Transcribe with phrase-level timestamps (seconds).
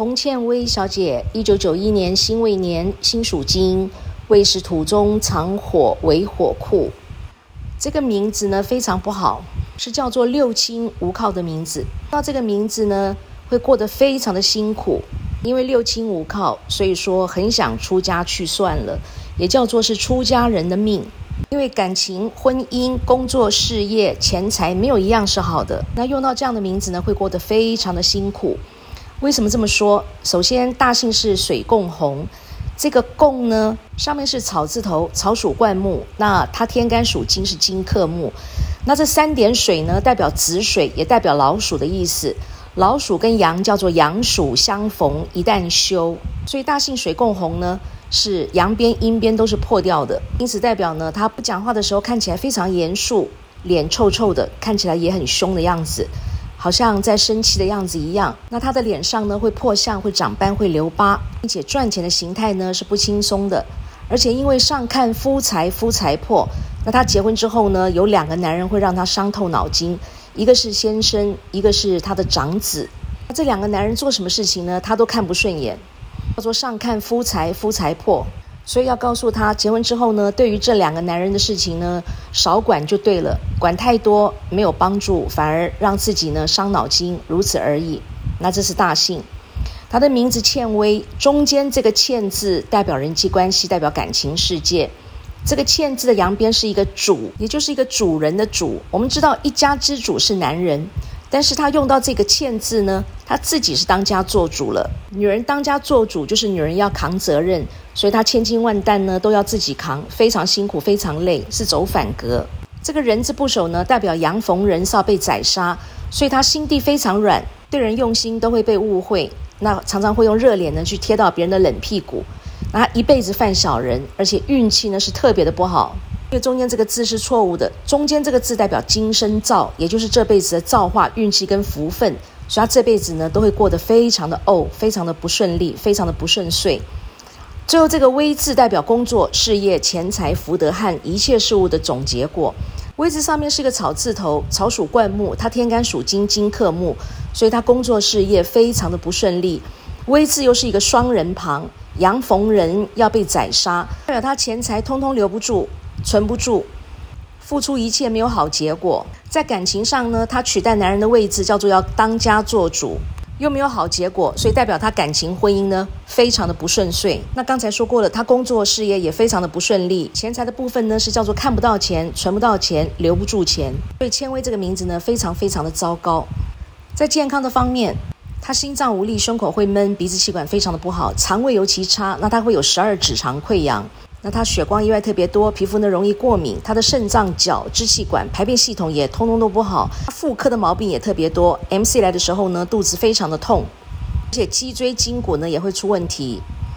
[0.00, 3.90] 洪倩薇小姐，一九九一年辛未年，辛属金，
[4.28, 6.88] 未是土中藏火为火库。
[7.78, 9.44] 这个名字呢非常不好，
[9.76, 11.84] 是叫做六亲无靠的名字。
[12.10, 13.14] 那这个名字呢，
[13.50, 15.02] 会过得非常的辛苦，
[15.44, 18.98] 因为六亲无靠，所以说很想出家去算了，
[19.36, 21.04] 也叫做是出家人的命。
[21.50, 28.56] 因为感情、婚姻、工作、事业、钱财没有一样是好的，那用到这样的名字呢，会过得非常的辛苦。
[29.20, 30.02] 为什么这么说？
[30.24, 32.26] 首先，大姓是水共红，
[32.74, 38.32] 这个共呢，上面是草字头，草属灌木，那它天干属金，是金克木。
[38.86, 42.34] 那这三点水呢，代表子水，也代表老鼠的意思。
[42.76, 47.78] 老鼠跟羊叫做羊鼠相逢，一旦休，所以大姓水共红呢。
[48.12, 53.28] 是阳边阴边都是破掉的，因此代表呢，他不讲话的时候看起来非常严肃，
[53.62, 56.08] 脸臭臭的，看起来也很凶的样子，
[56.62, 58.36] 好像在生气的样子一样。
[58.50, 63.64] 那他的脸上呢会破相、会长斑、会留疤，并且赚钱的形态呢是不轻松的。
[64.10, 66.46] 而且因为上看夫财，夫财破，
[66.84, 69.98] 那他结婚之后呢，有两个男人会让他伤透脑筋，
[70.34, 72.86] 一个是先生，一个是他的长子。
[73.26, 75.78] 那这两个男人做什么事情呢，他都看不顺眼。
[76.36, 78.26] 叫做上看夫财，夫财破，
[78.64, 88.00] 所以要告诉他，结婚之后呢，对于这两个男人的事情呢，少管就对了，管太多没有帮助，反而让自己呢伤脑筋，如此而已。
[88.38, 89.22] 那这是大姓，
[89.88, 94.88] 他的名字欠薇，中间这个欠字代表人际关系，代表感情世界。
[95.44, 98.80] 这个欠字的阳边是一个主，也就是一个主人的主。
[98.90, 100.86] 我们知道一家之主是男人。
[101.32, 104.90] 但是他用到这个“欠”字呢，他自己是当家做主了。
[105.10, 107.64] 女人当家做主，就是女人要扛责任，
[107.94, 112.44] 所以她千斤万担呢都要自己扛，非常辛苦，非常累，是走反格。
[112.82, 115.78] 这个人字部首呢，代表阳逢人少被宰杀，
[116.10, 122.24] 所以他心地非常软，对人用心都会被误会，那常常会用热脸呢去贴到别人的冷屁股，
[122.72, 125.94] 那他一辈子犯小人，而且运气呢是特别的不好。
[126.30, 132.14] 因为中间这个字是错误的，中间这个字代表今生造，也就是这辈子的造化、运气跟福分，
[132.46, 136.80] 所以他这辈子呢都会过得非常的哦，非常的不顺利，非常的不顺遂。
[137.66, 142.54] 最后这个微字代表工作、事业、钱财、福德和一切事物的总结果。
[142.94, 146.94] 微字上面是一个草字头，草属灌木，它天干属金，金克木，
[147.32, 149.60] 所以他工作事业非常的不顺利。
[150.06, 155.68] 微字又是一个双人旁，阳逢人要被宰杀，代表他钱财通通留不住。
[156.04, 156.64] 存不住，
[157.40, 159.06] 付出一切没有好结果。
[159.28, 162.98] 在感情上呢，他取代男人的位置，叫做要当家做主，
[163.38, 167.20] 又没有好结果，所以代表他感情婚姻呢非常的不顺遂。
[167.34, 170.10] 那刚才说过了，他工作事业也非常的不顺利。
[170.12, 173.72] 钱财的部分呢是叫做看不到钱，存不到钱，留不住钱。
[173.98, 176.26] 所以千威这个名字呢非常非常的糟糕。
[176.94, 177.94] 在健康的方面，
[178.42, 182.18] 他心脏无力，胸口会闷，鼻子气管非常的不好，肠胃尤其差。
[182.20, 183.86] 那他会有十二指肠溃疡。
[184.22, 191.58] 那他血光意外特别多，皮肤呢容易过敏，他的肾脏、脚、支气管、排便系统也通通都不好，妇科的毛病也特别多。
[191.70, 193.64] MC 来的时候呢，肚子非常的痛，
[194.26, 196.42] 而且脊椎筋骨呢也会出问题。